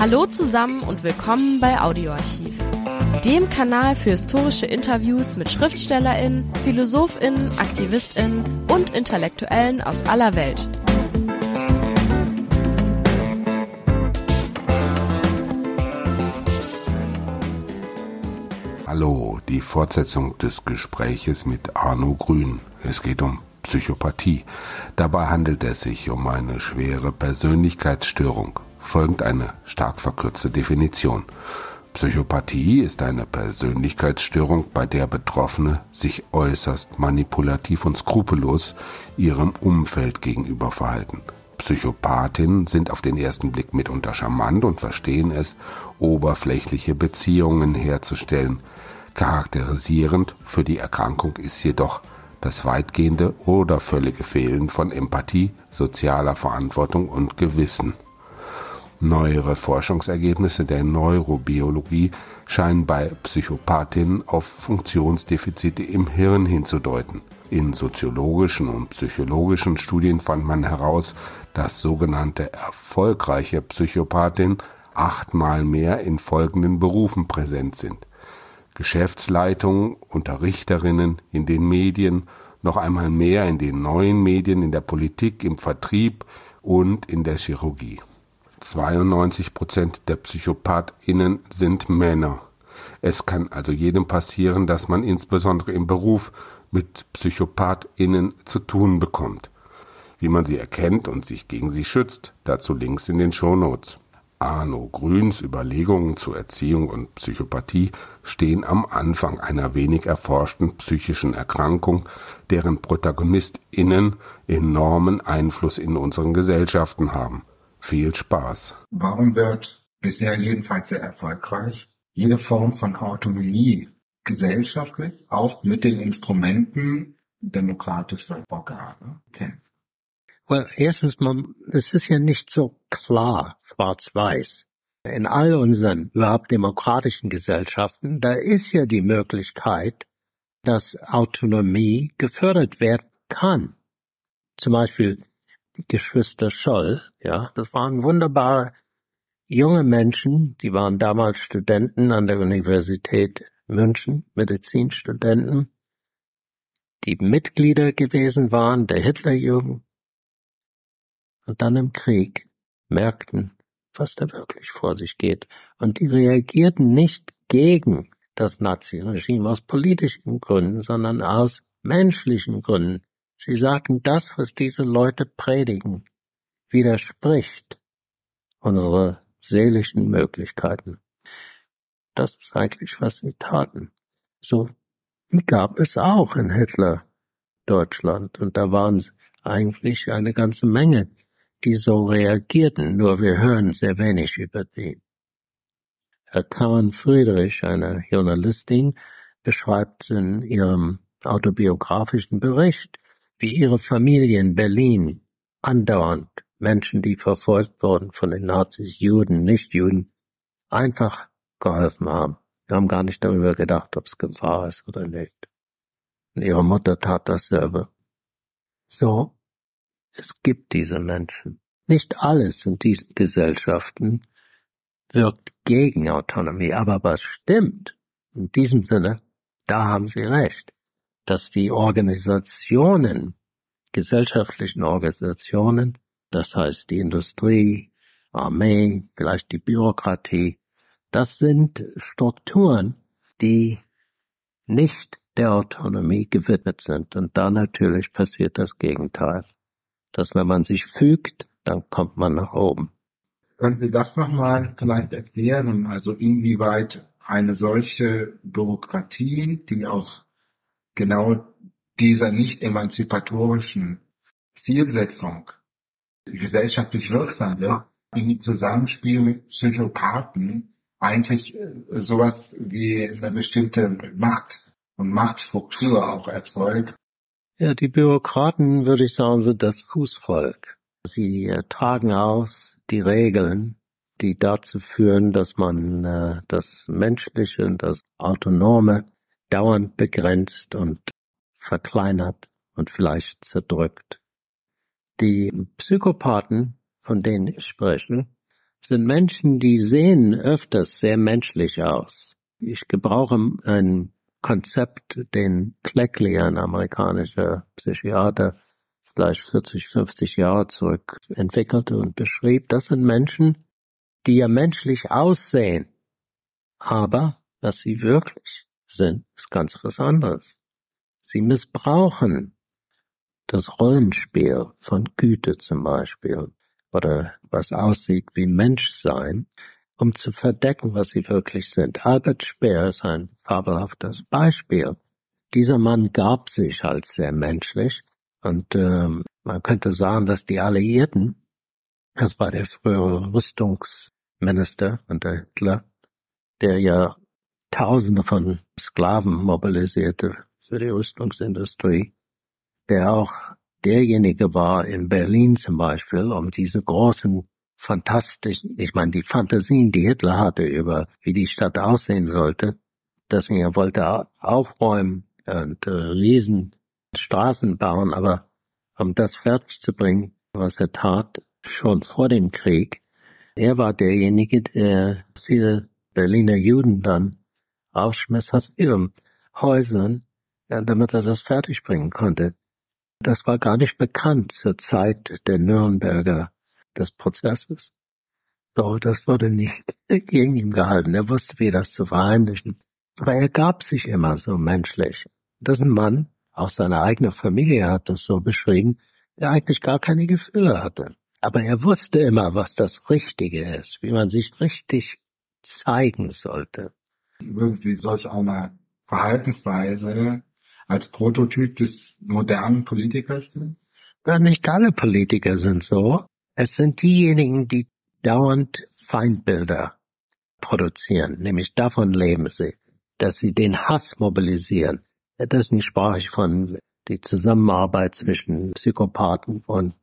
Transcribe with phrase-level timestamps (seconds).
[0.00, 2.56] Hallo zusammen und willkommen bei Audioarchiv,
[3.24, 10.68] dem Kanal für historische Interviews mit Schriftstellerinnen, Philosophinnen, Aktivistinnen und Intellektuellen aus aller Welt.
[18.86, 22.60] Hallo, die Fortsetzung des Gespräches mit Arno Grün.
[22.84, 24.44] Es geht um Psychopathie.
[24.94, 28.60] Dabei handelt es sich um eine schwere Persönlichkeitsstörung.
[28.80, 31.24] Folgend eine stark verkürzte Definition.
[31.94, 38.76] Psychopathie ist eine Persönlichkeitsstörung, bei der Betroffene sich äußerst manipulativ und skrupellos
[39.16, 41.22] ihrem Umfeld gegenüber verhalten.
[41.58, 45.56] Psychopathinnen sind auf den ersten Blick mitunter charmant und verstehen es,
[45.98, 48.60] oberflächliche Beziehungen herzustellen.
[49.14, 52.00] Charakterisierend für die Erkrankung ist jedoch
[52.40, 57.94] das weitgehende oder völlige Fehlen von Empathie, sozialer Verantwortung und Gewissen.
[59.00, 62.10] Neuere Forschungsergebnisse der Neurobiologie
[62.46, 67.20] scheinen bei Psychopathinnen auf Funktionsdefizite im Hirn hinzudeuten.
[67.48, 71.14] In soziologischen und psychologischen Studien fand man heraus,
[71.54, 74.58] dass sogenannte erfolgreiche Psychopathinnen
[74.94, 77.98] achtmal mehr in folgenden Berufen präsent sind.
[78.74, 82.24] Geschäftsleitungen, Unterrichterinnen in den Medien,
[82.62, 86.24] noch einmal mehr in den neuen Medien, in der Politik, im Vertrieb
[86.62, 88.00] und in der Chirurgie.
[88.60, 92.42] 92 Prozent der PsychopathInnen sind Männer.
[93.00, 96.32] Es kann also jedem passieren, dass man insbesondere im Beruf
[96.70, 99.50] mit PsychopathInnen zu tun bekommt.
[100.18, 103.98] Wie man sie erkennt und sich gegen sie schützt, dazu Links in den Shownotes.
[104.40, 107.90] Arno Grüns Überlegungen zur Erziehung und Psychopathie
[108.22, 112.08] stehen am Anfang einer wenig erforschten psychischen Erkrankung,
[112.50, 117.42] deren ProtagonistInnen enormen Einfluss in unseren Gesellschaften haben.
[117.78, 118.74] Viel Spaß.
[118.90, 123.88] Warum wird bisher jedenfalls sehr erfolgreich jede Form von Autonomie
[124.24, 129.70] gesellschaftlich auch mit den Instrumenten demokratischer Organe kämpft?
[130.48, 134.66] Well, erstens mal, es ist ja nicht so klar, schwarz-weiß.
[135.04, 140.06] In all unseren überhaupt demokratischen Gesellschaften, da ist ja die Möglichkeit,
[140.64, 143.76] dass Autonomie gefördert werden kann.
[144.56, 145.22] Zum Beispiel
[145.86, 148.72] Geschwister Scholl, ja, das waren wunderbare
[149.46, 155.70] junge Menschen, die waren damals Studenten an der Universität München, Medizinstudenten,
[157.04, 159.82] die Mitglieder gewesen waren der Hitlerjugend
[161.46, 162.48] und dann im Krieg
[162.88, 163.56] merkten,
[163.94, 165.48] was da wirklich vor sich geht.
[165.78, 173.02] Und die reagierten nicht gegen das Naziregime aus politischen Gründen, sondern aus menschlichen Gründen.
[173.40, 176.04] Sie sagten, das, was diese Leute predigen,
[176.70, 177.78] widerspricht
[178.58, 181.00] unsere seelischen Möglichkeiten.
[182.14, 183.92] Das ist eigentlich, was sie taten.
[184.40, 184.68] So
[185.46, 187.04] gab es auch in Hitler
[187.64, 191.08] Deutschland und da waren es eigentlich eine ganze Menge,
[191.64, 195.00] die so reagierten, nur wir hören sehr wenig über die.
[196.24, 198.98] Herr Karin Friedrich, eine Journalistin,
[199.44, 202.98] beschreibt in ihrem autobiografischen Bericht,
[203.38, 205.26] wie ihre Familie in Berlin
[205.62, 206.28] andauernd
[206.58, 210.12] Menschen, die verfolgt wurden von den Nazis, Juden, Nichtjuden,
[210.70, 211.28] einfach
[211.60, 212.38] geholfen haben.
[212.66, 215.34] Wir haben gar nicht darüber gedacht, ob es Gefahr ist oder nicht.
[216.34, 217.88] Und ihre Mutter tat dasselbe.
[218.88, 219.38] So,
[220.12, 221.60] es gibt diese Menschen.
[221.86, 224.22] Nicht alles in diesen Gesellschaften
[225.12, 227.96] wirkt gegen Autonomie, aber was stimmt,
[228.34, 229.22] in diesem Sinne,
[229.66, 230.72] da haben Sie recht,
[231.28, 233.34] dass die Organisationen,
[233.92, 235.98] gesellschaftlichen Organisationen,
[236.30, 237.92] das heißt die Industrie,
[238.32, 240.58] Armee, vielleicht die Bürokratie,
[241.10, 242.94] das sind Strukturen,
[243.40, 243.78] die
[244.66, 247.16] nicht der Autonomie gewidmet sind.
[247.16, 249.44] Und da natürlich passiert das Gegenteil
[250.12, 252.90] dass wenn man sich fügt, dann kommt man nach oben.
[253.56, 255.86] Können Sie das nochmal vielleicht erklären?
[255.86, 260.24] Also inwieweit eine solche Bürokratie, die auch
[260.98, 261.46] genau
[261.98, 264.00] dieser nicht emanzipatorischen
[264.54, 265.50] Zielsetzung
[266.26, 267.84] gesellschaftlich wirksam wird,
[268.14, 276.94] im Zusammenspiel mit Psychopathen eigentlich äh, sowas wie eine bestimmte Macht und Machtstruktur auch erzeugt,
[277.60, 280.78] ja, die Bürokraten, würde ich sagen, sind das Fußvolk.
[281.04, 283.74] Sie äh, tragen aus die Regeln,
[284.20, 289.10] die dazu führen, dass man äh, das Menschliche und das Autonome
[289.50, 291.00] dauernd begrenzt und
[291.56, 294.20] verkleinert und vielleicht zerdrückt.
[295.20, 298.26] Die Psychopathen, von denen ich spreche,
[298.80, 302.36] sind Menschen, die sehen öfters sehr menschlich aus.
[302.58, 308.56] Ich gebrauche ein Konzept, den Cleckley, ein amerikanischer Psychiater,
[309.02, 312.68] vielleicht 40, 50 Jahre zurück entwickelte und beschrieb.
[312.68, 313.66] Das sind Menschen,
[314.26, 315.88] die ja menschlich aussehen,
[316.78, 320.58] aber was sie wirklich sind, ist ganz was anderes.
[321.20, 322.56] Sie missbrauchen
[323.46, 326.52] das Rollenspiel von Güte zum Beispiel
[326.92, 329.46] oder was aussieht wie Menschsein,
[329.96, 332.06] um zu verdecken, was sie wirklich sind.
[332.06, 334.96] Albert Speer ist ein fabelhaftes Beispiel.
[335.54, 338.02] Dieser Mann gab sich als sehr menschlich
[338.42, 341.42] und ähm, man könnte sagen, dass die Alliierten,
[342.14, 345.84] das war der frühere Rüstungsminister unter Hitler,
[346.60, 347.16] der ja
[347.70, 352.14] Tausende von Sklaven mobilisierte für die Rüstungsindustrie,
[352.88, 353.32] der auch
[353.84, 360.06] derjenige war in Berlin zum Beispiel, um diese großen fantastischen, ich meine die Fantasien, die
[360.06, 362.78] Hitler hatte über wie die Stadt aussehen sollte,
[363.30, 366.74] deswegen er wollte aufräumen und äh, riesen
[367.16, 368.48] Straßen bauen, aber
[368.98, 373.02] um das fertig zu bringen, was er tat, schon vor dem Krieg,
[373.54, 377.38] er war derjenige, der viele Berliner Juden dann
[378.02, 379.12] aufschmiss aus ihren
[379.60, 380.26] Häusern,
[380.68, 382.54] damit er das fertigbringen konnte.
[383.20, 386.52] Das war gar nicht bekannt zur Zeit der Nürnberger
[386.96, 387.92] des Prozesses.
[388.76, 391.14] So, das wurde nicht gegen ihn gehalten.
[391.14, 392.78] Er wusste, wie das zu verheimlichen.
[393.18, 395.26] Aber er gab sich immer so menschlich.
[395.58, 398.98] Das ist ein Mann, auch seine eigene Familie hat das so beschrieben,
[399.36, 401.16] der eigentlich gar keine Gefühle hatte.
[401.40, 405.20] Aber er wusste immer, was das Richtige ist, wie man sich richtig
[405.62, 406.92] zeigen sollte.
[407.40, 408.76] Irgendwie solch eine
[409.06, 410.42] Verhaltensweise
[410.86, 413.76] als Prototyp des modernen Politikers sind?
[414.26, 416.26] Ja, nicht alle Politiker sind so.
[416.54, 417.88] Es sind diejenigen, die
[418.22, 419.98] dauernd Feindbilder
[420.60, 422.74] produzieren, nämlich davon leben sie,
[423.18, 425.04] dass sie den Hass mobilisieren.
[425.38, 429.94] Deswegen sprach ich von die Zusammenarbeit zwischen Psychopathen und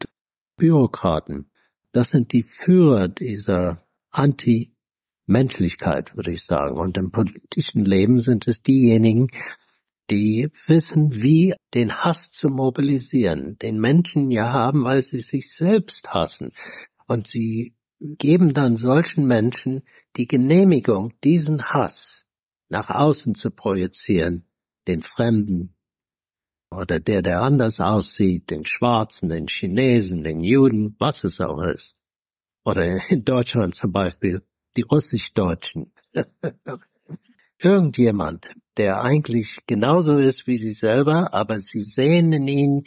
[0.58, 1.52] Bürokraten.
[1.92, 3.86] Das sind die Führer dieser
[5.28, 6.78] Anti-Menschlichkeit, würde ich sagen.
[6.78, 9.28] Und im politischen Leben sind es diejenigen,
[10.10, 16.14] die wissen, wie den Hass zu mobilisieren, den Menschen ja haben, weil sie sich selbst
[16.14, 16.52] hassen.
[17.08, 19.84] Und sie geben dann solchen Menschen
[20.16, 22.26] die Genehmigung, diesen Hass
[22.70, 24.46] nach außen zu projizieren,
[24.88, 25.76] den Fremden
[26.72, 31.96] oder der, der anders aussieht, den Schwarzen, den Chinesen, den Juden, was es auch ist.
[32.64, 34.44] Oder in Deutschland zum Beispiel
[34.78, 35.92] die Russisch-Deutschen.
[37.60, 42.84] Irgendjemand, der eigentlich genauso ist wie sie selber, aber sie sehen in ihm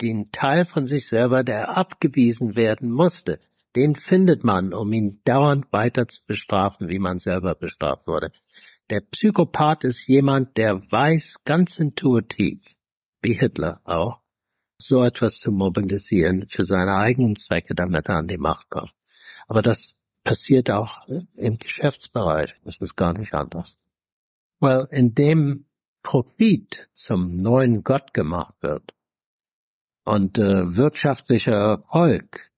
[0.00, 3.40] den Teil von sich selber, der abgewiesen werden musste.
[3.76, 8.32] Den findet man, um ihn dauernd weiter zu bestrafen, wie man selber bestraft wurde.
[8.90, 12.76] Der Psychopath ist jemand, der weiß ganz intuitiv,
[13.22, 14.20] wie Hitler auch,
[14.78, 18.92] so etwas zu mobilisieren für seine eigenen Zwecke, damit er an die Macht kommt.
[19.48, 21.06] Aber das passiert auch
[21.36, 22.54] im Geschäftsbereich.
[22.64, 23.78] Das ist gar nicht anders.
[24.60, 25.66] Well, indem
[26.02, 28.94] Profit zum neuen Gott gemacht wird
[30.04, 32.50] und äh, wirtschaftlicher Erfolg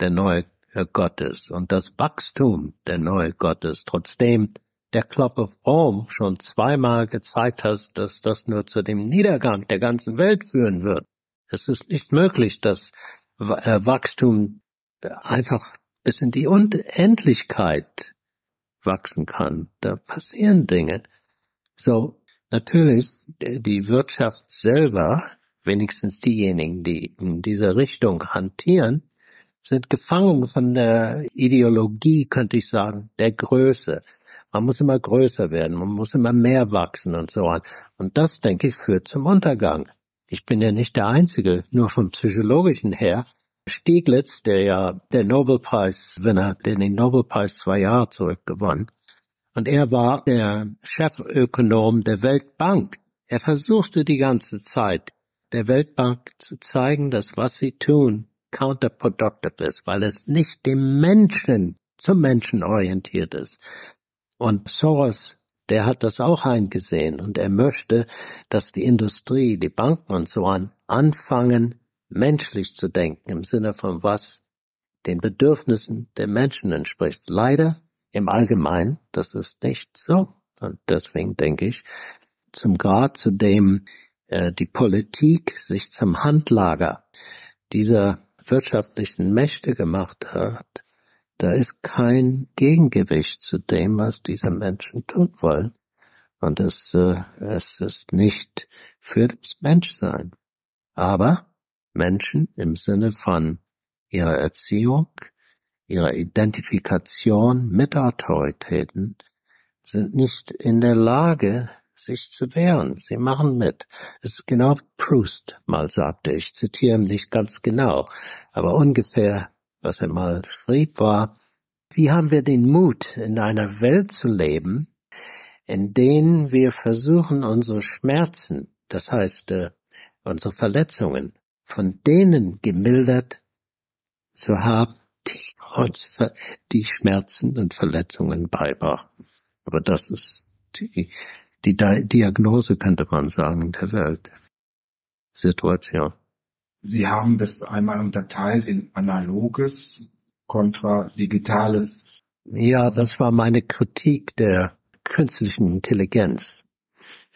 [0.00, 0.44] der neue
[0.92, 4.54] Gott ist und das Wachstum der neue Gott ist, trotzdem
[4.92, 9.78] der Club of Rome schon zweimal gezeigt hat, dass das nur zu dem Niedergang der
[9.78, 11.06] ganzen Welt führen wird.
[11.48, 12.90] Es ist nicht möglich, dass
[13.38, 14.62] äh, Wachstum
[15.00, 18.14] einfach bis in die Unendlichkeit
[18.84, 19.70] wachsen kann.
[19.80, 21.02] Da passieren Dinge.
[21.76, 22.20] So,
[22.50, 25.24] natürlich, die Wirtschaft selber,
[25.64, 29.02] wenigstens diejenigen, die in dieser Richtung hantieren,
[29.62, 34.02] sind gefangen von der Ideologie, könnte ich sagen, der Größe.
[34.52, 37.62] Man muss immer größer werden, man muss immer mehr wachsen und so on.
[37.96, 39.88] Und das, denke ich, führt zum Untergang.
[40.26, 43.26] Ich bin ja nicht der Einzige, nur vom psychologischen her.
[43.68, 48.90] Stieglitz, der ja der Nobelpreiswinner, der den Nobelpreis zwei Jahre zurück gewonnen,
[49.54, 52.98] und er war der Chefökonom der Weltbank.
[53.28, 55.12] Er versuchte die ganze Zeit,
[55.52, 61.76] der Weltbank zu zeigen, dass was sie tun counterproductive ist, weil es nicht dem Menschen
[61.98, 63.58] zum Menschen orientiert ist.
[64.38, 65.36] Und Soros,
[65.68, 68.06] der hat das auch eingesehen und er möchte,
[68.48, 71.80] dass die Industrie, die Banken und so an anfangen,
[72.14, 74.42] menschlich zu denken im Sinne von was
[75.06, 77.28] den Bedürfnissen der Menschen entspricht.
[77.28, 80.32] Leider im Allgemeinen, das ist nicht so.
[80.60, 81.84] Und deswegen denke ich,
[82.52, 83.86] zum Grad, zu dem
[84.28, 87.04] äh, die Politik sich zum Handlager
[87.72, 90.84] dieser wirtschaftlichen Mächte gemacht hat,
[91.38, 95.74] Da ist kein Gegengewicht zu dem, was diese Menschen tun wollen.
[96.40, 98.68] Und es, äh, es ist nicht
[99.00, 100.32] für das Menschsein.
[100.94, 101.52] Aber
[101.94, 103.58] Menschen im Sinne von
[104.08, 105.08] ihrer Erziehung,
[105.86, 109.16] ihrer Identifikation mit Autoritäten
[109.82, 112.96] sind nicht in der Lage, sich zu wehren.
[112.96, 113.86] Sie machen mit.
[114.20, 118.08] Es ist genau Proust mal sagte, ich zitiere nicht ganz genau,
[118.52, 121.38] aber ungefähr, was er mal schrieb, war,
[121.90, 124.88] wie haben wir den Mut, in einer Welt zu leben,
[125.66, 129.70] in denen wir versuchen, unsere Schmerzen, das heißt äh,
[130.24, 131.34] unsere Verletzungen,
[131.64, 133.42] von denen gemildert
[134.32, 134.94] zu haben,
[135.26, 135.40] die
[135.74, 136.22] uns
[136.72, 139.26] die Schmerzen und Verletzungen beibrachten.
[139.64, 141.10] Aber das ist die
[141.64, 144.20] die Diagnose, könnte man sagen, der
[145.32, 146.12] Weltsituation.
[146.82, 150.02] Sie haben das einmal unterteilt in analoges
[150.46, 152.06] kontra digitales.
[152.44, 156.66] Ja, das war meine Kritik der künstlichen Intelligenz.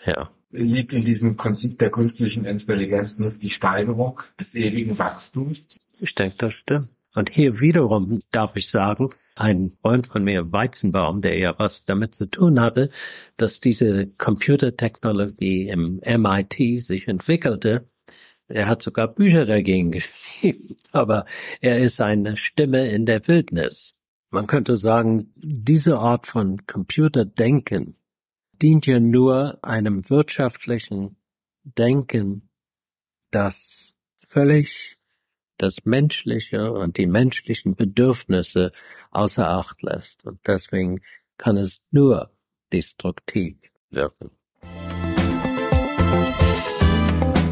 [0.04, 0.30] Ja.
[0.50, 5.78] Liegt in diesem Prinzip der künstlichen Intelligenz nur die Steigerung des ewigen Wachstums?
[6.00, 6.88] Ich denke, das stimmt.
[7.14, 12.14] Und hier wiederum darf ich sagen, ein Freund von mir, Weizenbaum, der ja was damit
[12.14, 12.90] zu tun hatte,
[13.36, 17.88] dass diese Computertechnologie im MIT sich entwickelte,
[18.46, 21.26] er hat sogar Bücher dagegen geschrieben, aber
[21.60, 23.94] er ist eine Stimme in der Wildnis.
[24.30, 27.96] Man könnte sagen, diese Art von Computerdenken
[28.62, 31.16] dient ja nur einem wirtschaftlichen
[31.64, 32.48] Denken,
[33.30, 34.98] das völlig
[35.58, 38.72] das Menschliche und die menschlichen Bedürfnisse
[39.10, 40.24] außer Acht lässt.
[40.24, 41.00] Und deswegen
[41.36, 42.30] kann es nur
[42.72, 43.56] destruktiv
[43.90, 44.30] wirken.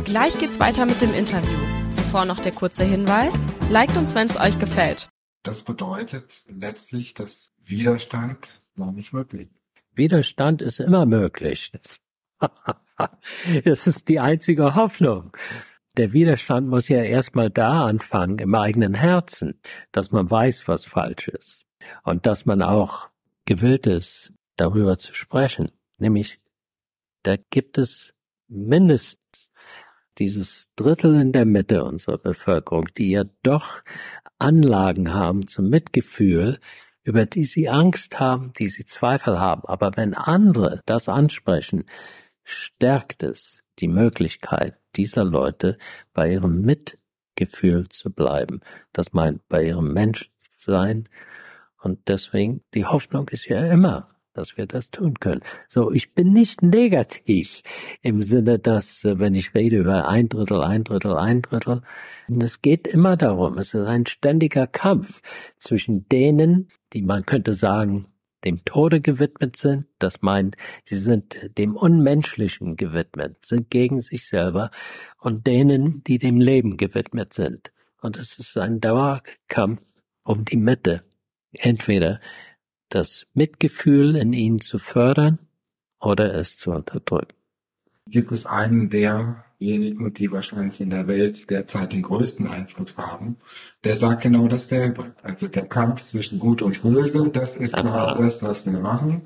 [0.05, 1.59] Gleich geht's weiter mit dem Interview.
[1.91, 3.35] Zuvor noch der kurze Hinweis.
[3.71, 5.09] Liked uns, wenn es euch gefällt.
[5.43, 9.49] Das bedeutet letztlich, dass Widerstand noch nicht möglich.
[9.97, 11.73] Widerstand ist immer möglich.
[13.65, 15.33] Das ist die einzige Hoffnung
[15.97, 19.61] der Widerstand muss ja erstmal da anfangen, im eigenen Herzen,
[19.93, 21.67] dass man weiß, was falsch ist.
[22.05, 23.09] Und dass man auch
[23.45, 25.71] gewillt ist, darüber zu sprechen.
[25.99, 26.41] Nämlich,
[27.23, 28.13] da gibt es
[28.49, 29.51] mindestens
[30.19, 33.83] dieses Drittel in der Mitte unserer Bevölkerung, die ja doch
[34.39, 36.59] Anlagen haben zum Mitgefühl,
[37.07, 39.63] über die sie Angst haben, die sie Zweifel haben.
[39.65, 41.85] Aber wenn andere das ansprechen,
[42.43, 45.79] stärkt es die Möglichkeit dieser Leute
[46.13, 48.61] bei ihrem Mitgefühl zu bleiben.
[48.93, 51.09] Das meint bei ihrem Menschsein.
[51.81, 55.43] Und deswegen, die Hoffnung ist ja immer, dass wir das tun können.
[55.69, 57.63] So, ich bin nicht negativ
[58.03, 61.83] im Sinne, dass, äh, wenn ich rede über ein Drittel, ein Drittel, ein Drittel,
[62.41, 65.23] es geht immer darum, es ist ein ständiger Kampf
[65.57, 68.07] zwischen denen, die man könnte sagen,
[68.45, 74.71] dem Tode gewidmet sind, das meint, sie sind dem Unmenschlichen gewidmet, sind gegen sich selber
[75.19, 77.73] und denen, die dem Leben gewidmet sind.
[78.01, 79.83] Und es ist ein Dauerkampf
[80.23, 81.03] um die Mitte.
[81.53, 82.21] Entweder
[82.89, 85.39] das Mitgefühl in ihnen zu fördern
[86.01, 87.35] oder es zu unterdrücken.
[88.09, 93.37] Gibt es einen, der diejenigen, die wahrscheinlich in der Welt derzeit den größten Einfluss haben,
[93.85, 95.15] der sagt genau dasselbe.
[95.23, 99.25] Also der Kampf zwischen Gut und Böse, das ist genau das, was wir machen.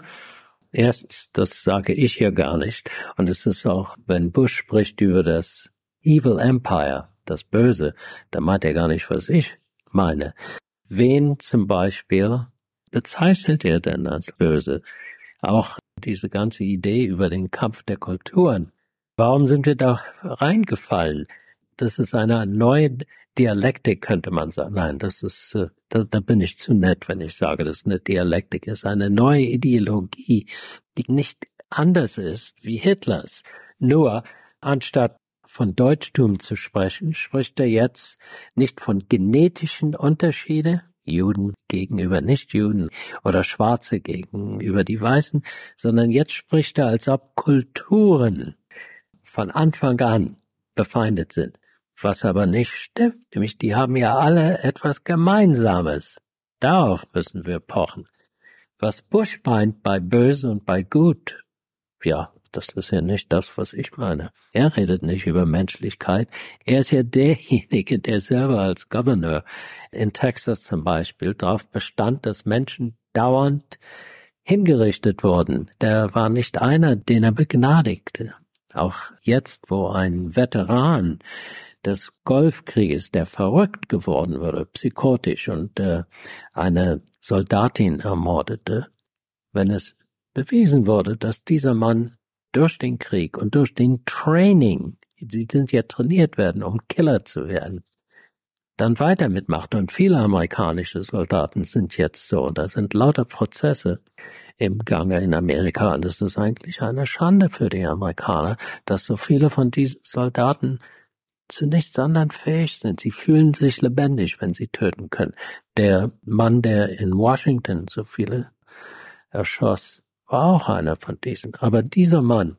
[0.72, 2.90] Erstens, das sage ich hier gar nicht.
[3.16, 5.70] Und es ist auch, wenn Bush spricht über das
[6.02, 7.94] Evil Empire, das Böse,
[8.30, 9.58] da meint er gar nicht, was ich
[9.90, 10.34] meine.
[10.88, 12.46] Wen zum Beispiel
[12.90, 14.82] bezeichnet er denn als böse?
[15.40, 18.72] Auch diese ganze Idee über den Kampf der Kulturen
[19.20, 21.26] Warum sind wir da reingefallen?
[21.76, 22.96] Das ist eine neue
[23.36, 24.76] Dialektik, könnte man sagen.
[24.76, 27.86] Nein, das ist, äh, da, da bin ich zu nett, wenn ich sage, das ist
[27.86, 30.46] eine Dialektik, ist eine neue Ideologie,
[30.96, 33.42] die nicht anders ist wie Hitlers.
[33.78, 34.22] Nur,
[34.62, 38.18] anstatt von Deutschtum zu sprechen, spricht er jetzt
[38.54, 42.88] nicht von genetischen Unterschiede, Juden gegenüber Nichtjuden
[43.22, 45.42] oder Schwarze gegenüber die Weißen,
[45.76, 48.54] sondern jetzt spricht er, als ob Kulturen
[49.30, 50.37] von Anfang an
[50.75, 51.58] befeindet sind.
[52.00, 56.18] Was aber nicht stimmt, nämlich die haben ja alle etwas Gemeinsames.
[56.58, 58.08] Darauf müssen wir pochen.
[58.78, 61.44] Was Bush meint bei böse und bei gut,
[62.02, 64.32] ja, das ist ja nicht das, was ich meine.
[64.52, 66.28] Er redet nicht über Menschlichkeit.
[66.64, 69.44] Er ist ja derjenige, der selber als Governor
[69.92, 73.78] in Texas zum Beispiel darauf bestand, dass Menschen dauernd
[74.42, 75.70] hingerichtet wurden.
[75.80, 78.34] Der war nicht einer, den er begnadigte.
[78.74, 81.18] Auch jetzt, wo ein Veteran
[81.84, 86.04] des Golfkrieges, der verrückt geworden wurde, psychotisch und äh,
[86.52, 88.88] eine Soldatin ermordete,
[89.52, 89.96] wenn es
[90.34, 92.16] bewiesen wurde, dass dieser Mann
[92.52, 97.48] durch den Krieg und durch den Training, sie sind ja trainiert werden, um Killer zu
[97.48, 97.84] werden,
[98.80, 99.75] dann weiter mitmacht.
[99.75, 102.50] Und viele amerikanische Soldaten sind jetzt so.
[102.50, 104.00] Da sind lauter Prozesse
[104.56, 105.94] im Gange in Amerika.
[105.94, 110.78] Und es ist eigentlich eine Schande für die Amerikaner, dass so viele von diesen Soldaten
[111.49, 113.00] zu nichts anderem fähig sind.
[113.00, 115.32] Sie fühlen sich lebendig, wenn sie töten können.
[115.76, 118.50] Der Mann, der in Washington so viele
[119.30, 121.54] erschoss, war auch einer von diesen.
[121.56, 122.56] Aber dieser Mann,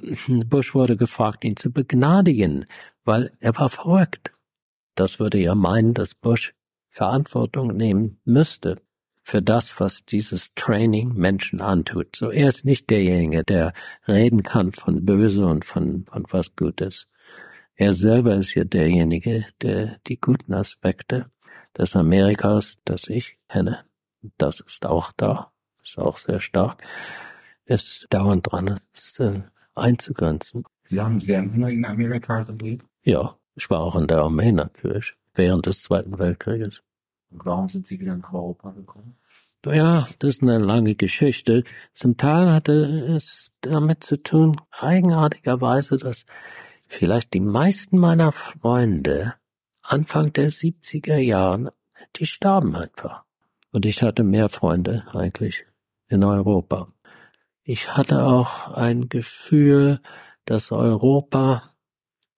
[0.46, 2.64] Bush wurde gefragt, ihn zu begnadigen,
[3.04, 4.32] weil er war verrückt.
[4.98, 6.54] Das würde ja meinen, dass Bush
[6.88, 8.80] Verantwortung nehmen müsste
[9.22, 12.16] für das, was dieses Training Menschen antut.
[12.16, 13.74] So er ist nicht derjenige, der
[14.08, 17.06] reden kann von Böse und von, von was Gutes.
[17.76, 21.30] Er selber ist ja derjenige, der die guten Aspekte
[21.76, 23.84] des Amerikas, das ich kenne,
[24.36, 26.82] das ist auch da, ist auch sehr stark,
[27.66, 29.42] ist dauernd dran, ist, äh,
[29.76, 30.64] einzugrenzen.
[30.82, 32.84] Sie haben sehr lange in Amerika gelebt?
[33.04, 36.82] Ja, ich war auch in der Armee natürlich, während des Zweiten Weltkrieges.
[37.30, 39.16] Und warum sind Sie wieder nach Europa gekommen?
[39.66, 41.64] Ja, das ist eine lange Geschichte.
[41.92, 42.72] Zum Teil hatte
[43.16, 46.24] es damit zu tun, eigenartigerweise, dass
[46.86, 49.34] vielleicht die meisten meiner Freunde
[49.82, 51.70] Anfang der 70er Jahren,
[52.16, 53.24] die starben einfach.
[53.72, 55.66] Und ich hatte mehr Freunde eigentlich
[56.08, 56.92] in Europa.
[57.64, 60.00] Ich hatte auch ein Gefühl,
[60.44, 61.74] dass Europa,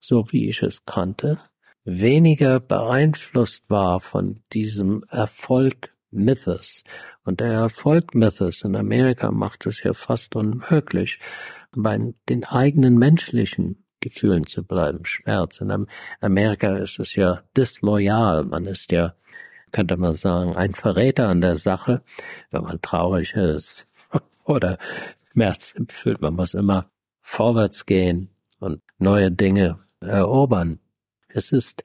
[0.01, 1.39] so wie ich es kannte,
[1.85, 6.83] weniger beeinflusst war von diesem Erfolg Mythos.
[7.23, 11.19] Und der Erfolg Mythos in Amerika macht es ja fast unmöglich,
[11.73, 15.05] bei den eigenen menschlichen Gefühlen zu bleiben.
[15.05, 15.61] Schmerz.
[15.61, 15.87] In
[16.19, 18.43] Amerika ist es ja disloyal.
[18.43, 19.13] Man ist ja,
[19.71, 22.01] könnte man sagen, ein Verräter an der Sache,
[22.49, 23.87] wenn man traurig ist
[24.43, 24.77] oder
[25.31, 26.21] Schmerz empfindet.
[26.21, 26.87] Man muss immer
[27.21, 30.79] vorwärts gehen und neue Dinge erobern.
[31.27, 31.83] Es ist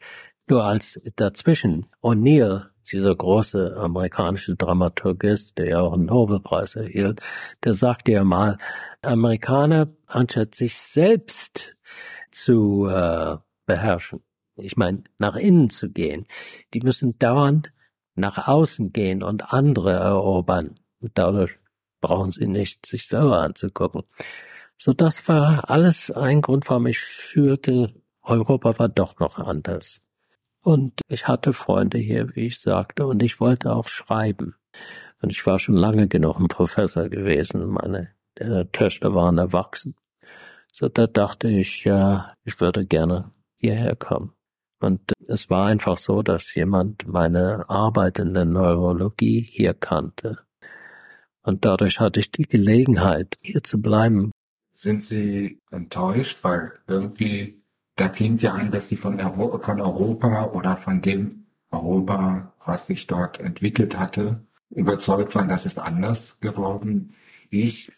[0.48, 7.20] nur als dazwischen O'Neill, dieser große amerikanische Dramaturgist, der ja auch einen Nobelpreis erhielt,
[7.64, 8.59] der sagte ja mal,
[9.02, 11.76] Amerikaner, anstatt sich selbst
[12.31, 14.22] zu äh, beherrschen.
[14.57, 16.26] Ich meine, nach innen zu gehen.
[16.74, 17.72] Die müssen dauernd
[18.14, 20.79] nach außen gehen und andere erobern.
[21.00, 21.59] Und dadurch
[22.00, 24.02] brauchen sie nicht sich selber anzugucken.
[24.79, 27.94] So, das war alles ein Grund, warum ich fühlte,
[28.27, 30.03] Europa war doch noch anders.
[30.62, 34.57] Und ich hatte Freunde hier, wie ich sagte, und ich wollte auch schreiben.
[35.23, 37.67] Und ich war schon lange genug ein Professor gewesen.
[37.67, 39.95] Meine äh, Töchter waren erwachsen.
[40.73, 44.33] So, da dachte ich, ja, ich würde gerne hierher kommen.
[44.81, 50.39] Und es war einfach so, dass jemand meine Arbeit in der Neurologie hier kannte.
[51.43, 54.33] Und dadurch hatte ich die Gelegenheit, hier zu bleiben.
[54.73, 57.62] Sind Sie enttäuscht, weil irgendwie,
[57.97, 62.87] da klingt ja an, dass Sie von, Euro von Europa oder von dem Europa, was
[62.87, 67.15] sich dort entwickelt hatte, überzeugt waren, dass es anders geworden
[67.51, 67.91] ist.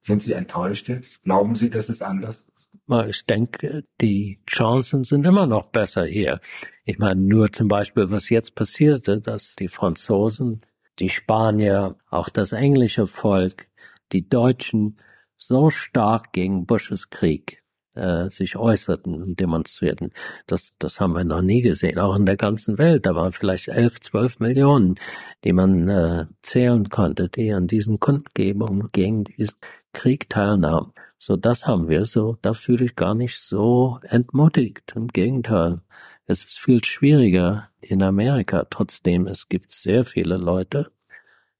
[0.00, 1.22] Sind Sie enttäuscht jetzt?
[1.24, 2.70] Glauben Sie, dass es anders ist?
[3.08, 6.40] Ich denke, die Chancen sind immer noch besser hier.
[6.84, 10.60] Ich meine, nur zum Beispiel, was jetzt passierte, dass die Franzosen,
[11.00, 13.66] die Spanier, auch das englische Volk,
[14.12, 15.00] die Deutschen
[15.36, 17.64] so stark gegen Bushes Krieg
[17.96, 20.12] äh, sich äußerten und demonstrierten.
[20.46, 23.06] Das, das haben wir noch nie gesehen, auch in der ganzen Welt.
[23.06, 24.96] Da waren vielleicht elf, zwölf Millionen,
[25.44, 29.56] die man äh, zählen konnte, die an diesen Kundgebungen gegen diesen
[29.92, 30.92] Krieg teilnahm.
[31.18, 34.92] So, das haben wir so, da fühle ich gar nicht so entmutigt.
[34.94, 35.80] Im Gegenteil.
[36.26, 38.66] Es ist viel schwieriger in Amerika.
[38.68, 40.90] Trotzdem, es gibt sehr viele Leute,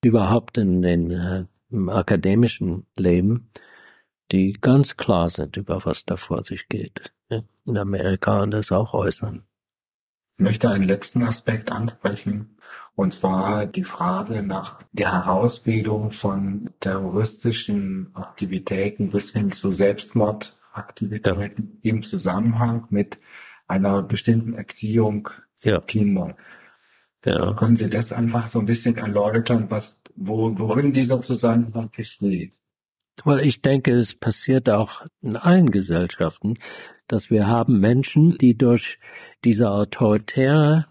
[0.02, 3.50] überhaupt in den äh, im akademischen Leben,
[4.32, 7.12] die ganz klar sind über was da vor sich geht.
[7.28, 9.44] In Amerika und das auch äußern.
[10.38, 12.58] Ich möchte einen letzten Aspekt ansprechen,
[12.94, 22.02] und zwar die Frage nach der Herausbildung von terroristischen Aktivitäten bis hin zu Selbstmordaktivitäten im
[22.02, 23.18] Zusammenhang mit
[23.66, 25.80] einer bestimmten Erziehung ja.
[25.80, 26.36] Kinder.
[27.24, 27.54] Ja.
[27.54, 32.52] Können Sie das einfach so ein bisschen erläutern, was, wo, worin dieser Zusammenhang besteht?
[33.24, 36.58] Weil ich denke, es passiert auch in allen Gesellschaften,
[37.08, 38.98] dass wir haben Menschen, die durch
[39.44, 40.86] diese autoritäre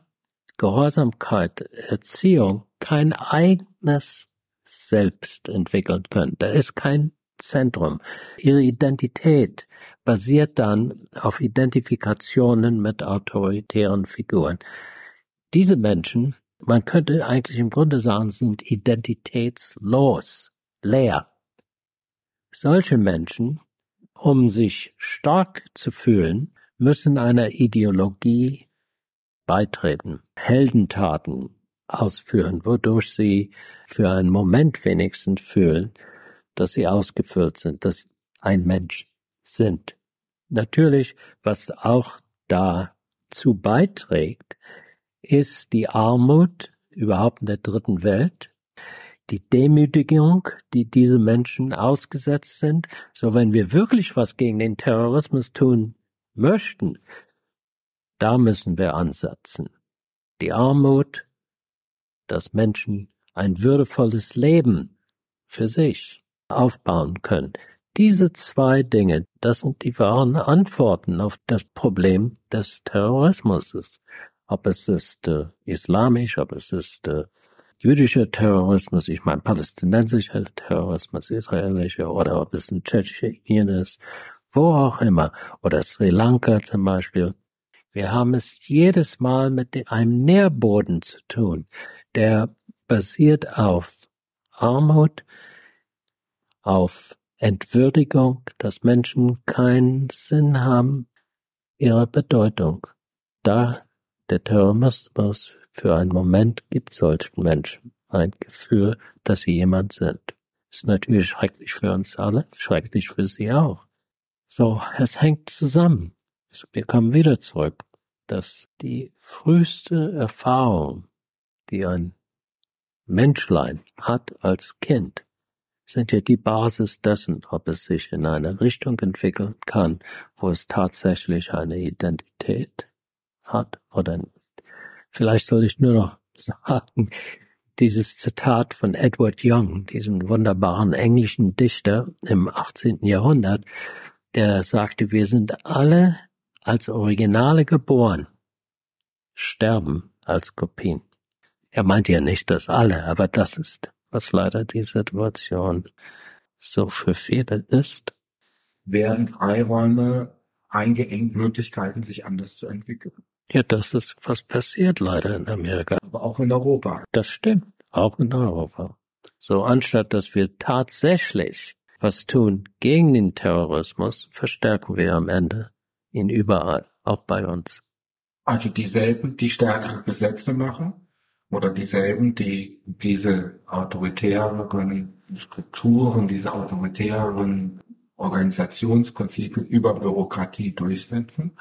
[0.58, 4.28] Gehorsamkeit, Erziehung kein eigenes
[4.64, 6.36] Selbst entwickeln können.
[6.40, 8.02] Da ist kein Zentrum.
[8.38, 9.68] Ihre Identität
[10.06, 14.60] basiert dann auf Identifikationen mit autoritären Figuren.
[15.54, 21.35] Diese Menschen, man könnte eigentlich im Grunde sagen, sind identitätslos, leer.
[22.58, 23.60] Solche Menschen,
[24.14, 28.70] um sich stark zu fühlen, müssen einer Ideologie
[29.46, 31.50] beitreten, Heldentaten
[31.90, 33.52] ausführen, wodurch sie
[33.88, 35.92] für einen Moment wenigstens fühlen,
[36.56, 38.08] dass sie ausgefüllt sind, dass
[38.40, 39.12] ein Mensch
[39.44, 39.98] sind.
[40.48, 44.56] Natürlich, was auch dazu beiträgt,
[45.22, 48.56] ist die Armut überhaupt in der dritten Welt,
[49.30, 52.88] die Demütigung, die diese Menschen ausgesetzt sind.
[53.14, 55.96] So wenn wir wirklich was gegen den Terrorismus tun
[56.34, 57.00] möchten,
[58.20, 59.70] da müssen wir ansetzen.
[60.42, 61.26] Die Armut,
[62.28, 64.98] dass Menschen ein würdevolles Leben
[65.48, 67.54] für sich aufbauen können.
[67.98, 74.00] Diese zwei Dinge, das sind die wahren Antworten auf das Problem des Terrorismus.
[74.48, 77.24] Ob es ist äh, islamisch, ob es ist äh,
[77.86, 84.00] jüdischer Terrorismus, ich meine palästinensischer Terrorismus, israelischer, oder ob es ein Tschetschenien ist,
[84.52, 87.36] wo auch immer, oder Sri Lanka zum Beispiel.
[87.92, 91.68] Wir haben es jedes Mal mit einem Nährboden zu tun,
[92.16, 92.56] der
[92.88, 93.96] basiert auf
[94.50, 95.24] Armut,
[96.64, 101.08] auf Entwürdigung, dass Menschen keinen Sinn haben
[101.78, 102.88] ihrer Bedeutung.
[103.44, 103.84] Da
[104.32, 110.22] der Terrorismus für einen Moment gibt solchen Menschen ein Gefühl, dass sie jemand sind.
[110.72, 113.86] Ist natürlich schrecklich für uns alle, schrecklich für sie auch.
[114.48, 116.16] So, es hängt zusammen.
[116.72, 117.84] Wir kommen wieder zurück,
[118.28, 121.10] dass die früheste Erfahrung,
[121.70, 122.16] die ein
[123.06, 125.26] Menschlein hat als Kind,
[125.86, 130.00] sind ja die Basis dessen, ob es sich in eine Richtung entwickeln kann,
[130.38, 132.88] wo es tatsächlich eine Identität
[133.44, 134.22] hat oder.
[135.16, 137.10] Vielleicht soll ich nur noch sagen,
[137.80, 143.00] dieses Zitat von Edward Young, diesem wunderbaren englischen Dichter im 18.
[143.06, 143.64] Jahrhundert,
[144.34, 146.20] der sagte, wir sind alle
[146.62, 148.28] als Originale geboren,
[149.34, 151.02] sterben als Kopien.
[151.72, 155.88] Er meinte ja nicht das alle, aber das ist, was leider die Situation
[156.60, 158.14] so für viele ist.
[158.84, 160.36] Werden Freiräume
[160.68, 163.24] eingeengt, Möglichkeiten, sich anders zu entwickeln.
[163.52, 165.98] Ja, das ist was passiert leider in Amerika.
[166.02, 167.04] Aber auch in Europa.
[167.12, 168.98] Das stimmt, auch in Europa.
[169.38, 175.72] So anstatt dass wir tatsächlich was tun gegen den Terrorismus, verstärken wir am Ende
[176.12, 177.82] ihn überall, auch bei uns.
[178.46, 180.94] Also dieselben, die stärkere Gesetze machen
[181.50, 187.82] oder dieselben, die diese autoritären Strukturen, diese autoritären
[188.18, 191.58] Organisationsprinzipien über Bürokratie durchsetzen.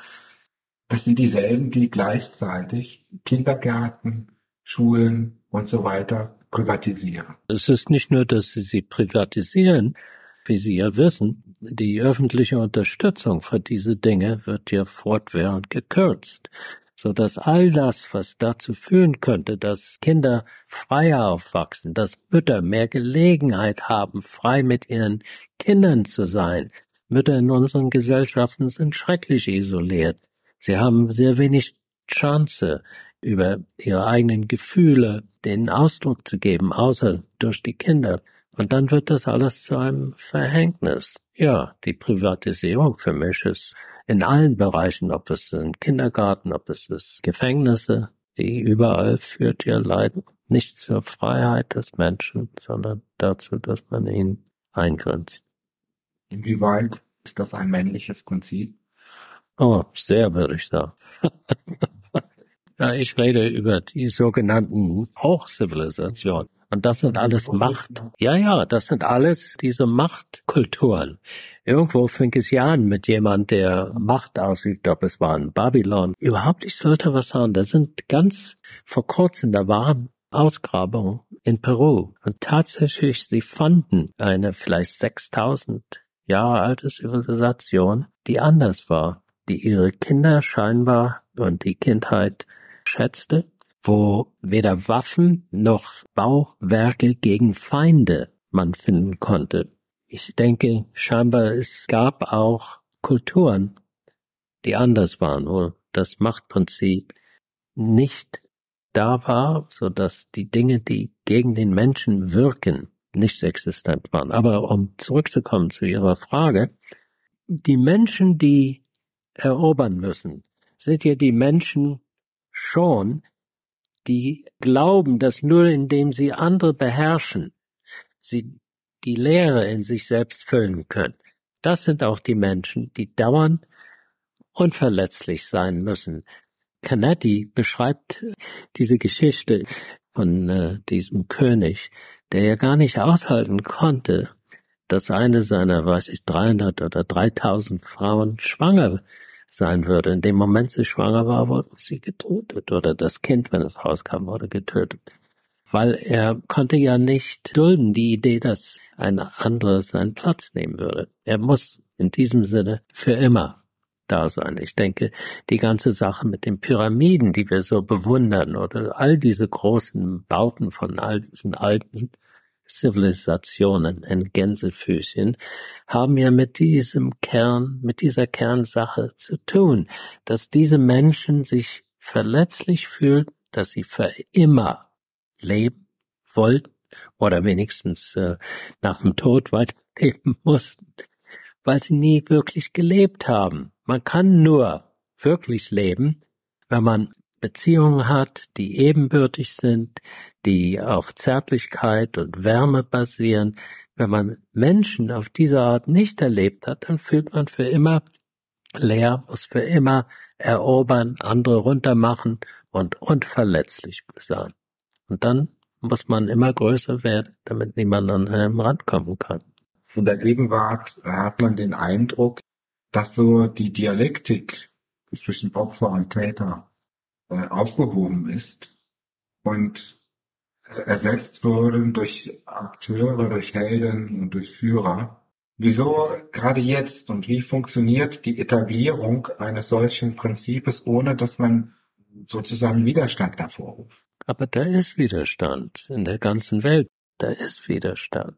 [0.88, 4.28] Das sind dieselben, die gleichzeitig Kindergärten,
[4.62, 7.34] Schulen und so weiter privatisieren.
[7.48, 9.94] Es ist nicht nur, dass sie sie privatisieren,
[10.46, 16.50] wie Sie ja wissen, die öffentliche Unterstützung für diese Dinge wird ja fortwährend gekürzt,
[16.94, 22.88] so dass all das, was dazu führen könnte, dass Kinder freier aufwachsen, dass Mütter mehr
[22.88, 25.24] Gelegenheit haben, frei mit ihren
[25.58, 26.70] Kindern zu sein.
[27.08, 30.18] Mütter in unseren Gesellschaften sind schrecklich isoliert.
[30.64, 31.76] Sie haben sehr wenig
[32.10, 32.82] Chance,
[33.20, 38.22] über ihre eigenen Gefühle den Ausdruck zu geben, außer durch die Kinder.
[38.50, 41.16] Und dann wird das alles zu einem Verhängnis.
[41.34, 43.74] Ja, die Privatisierung für mich ist
[44.06, 49.76] in allen Bereichen, ob es ein Kindergarten, ob es ist Gefängnisse, die überall führt ja
[49.76, 55.44] leider nicht zur Freiheit des Menschen, sondern dazu, dass man ihn eingrenzt.
[56.30, 58.78] Inwieweit ist das ein männliches Prinzip?
[59.58, 60.92] Oh, sehr, würde ich sagen.
[62.78, 66.48] ja, ich rede über die sogenannten Hochzivilisationen.
[66.70, 68.02] Und das sind alles Macht.
[68.18, 71.18] Ja, ja, das sind alles diese Machtkulturen.
[71.64, 76.14] Irgendwo fing es ja an mit jemand, der Macht ausübt, ob es war in Babylon.
[76.18, 77.52] Überhaupt, ich sollte was sagen.
[77.52, 82.14] Da sind ganz vor kurzem, da waren Ausgrabungen in Peru.
[82.24, 85.84] Und tatsächlich, sie fanden eine vielleicht 6000
[86.26, 92.46] Jahre alte Zivilisation, die anders war die ihre Kinder scheinbar und die Kindheit
[92.84, 93.50] schätzte,
[93.82, 99.72] wo weder Waffen noch Bauwerke gegen Feinde man finden konnte.
[100.06, 103.80] Ich denke, scheinbar es gab auch Kulturen,
[104.64, 107.12] die anders waren, wo das Machtprinzip
[107.74, 108.42] nicht
[108.92, 114.32] da war, so dass die Dinge, die gegen den Menschen wirken, nicht existent waren.
[114.32, 116.70] Aber um zurückzukommen zu Ihrer Frage,
[117.46, 118.83] die Menschen, die
[119.34, 120.42] erobern müssen,
[120.76, 122.00] sind ja die Menschen
[122.50, 123.22] schon,
[124.06, 127.52] die glauben, dass nur indem sie andere beherrschen,
[128.20, 128.60] sie
[129.04, 131.14] die Leere in sich selbst füllen können.
[131.62, 133.66] Das sind auch die Menschen, die dauernd
[134.52, 136.24] unverletzlich sein müssen.
[136.82, 138.24] Canetti beschreibt
[138.76, 139.64] diese Geschichte
[140.12, 141.90] von äh, diesem König,
[142.32, 144.30] der ja gar nicht aushalten konnte,
[144.88, 149.02] dass eine seiner, weiß ich, 300 oder 3000 Frauen schwanger
[149.56, 150.12] sein würde.
[150.12, 154.26] In dem Moment sie schwanger war, wurde sie getötet oder das Kind, wenn es rauskam,
[154.26, 155.00] wurde getötet.
[155.70, 161.08] Weil er konnte ja nicht dulden die Idee, dass ein anderer seinen Platz nehmen würde.
[161.24, 163.64] Er muss in diesem Sinne für immer
[164.06, 164.58] da sein.
[164.60, 165.10] Ich denke,
[165.50, 170.70] die ganze Sache mit den Pyramiden, die wir so bewundern oder all diese großen Bauten
[170.70, 172.10] von all diesen alten
[172.66, 175.36] Zivilisationen in Gänsefüßchen
[175.86, 179.88] haben ja mit diesem Kern, mit dieser Kernsache zu tun,
[180.24, 184.90] dass diese Menschen sich verletzlich fühlen, dass sie für immer
[185.40, 185.88] leben
[186.32, 186.70] wollten
[187.18, 188.36] oder wenigstens äh,
[188.82, 190.86] nach dem Tod weiterleben mussten,
[191.62, 193.72] weil sie nie wirklich gelebt haben.
[193.84, 196.22] Man kann nur wirklich leben,
[196.68, 197.12] wenn man
[197.44, 200.00] Beziehungen hat, die ebenbürtig sind,
[200.46, 203.56] die auf Zärtlichkeit und Wärme basieren.
[203.96, 208.02] Wenn man Menschen auf diese Art nicht erlebt hat, dann fühlt man für immer
[208.74, 214.54] leer, muss für immer erobern, andere runtermachen und unverletzlich sein.
[215.10, 215.48] Und dann
[215.82, 219.42] muss man immer größer werden, damit niemand an einem rankommen kann.
[219.94, 222.40] In der Gegenwart hat man den Eindruck,
[222.90, 224.70] dass so die Dialektik
[225.14, 226.70] zwischen Opfer und Täter
[227.28, 228.76] äh, aufgehoben ist
[229.42, 230.00] und
[230.86, 235.22] ersetzt wurden durch Akteure, durch Helden und durch Führer.
[235.56, 241.74] Wieso gerade jetzt und wie funktioniert die Etablierung eines solchen Prinzips, ohne dass man
[242.26, 244.02] sozusagen Widerstand hervorruft?
[244.26, 246.88] Aber da ist Widerstand in der ganzen Welt.
[247.18, 248.36] Da ist Widerstand.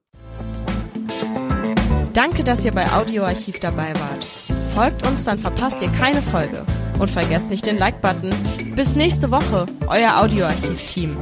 [2.12, 4.25] Danke, dass ihr bei Audioarchiv dabei wart.
[4.75, 6.66] Folgt uns, dann verpasst ihr keine Folge.
[6.98, 8.30] Und vergesst nicht den Like-Button.
[8.74, 11.16] Bis nächste Woche, euer Audioarchiv-Team.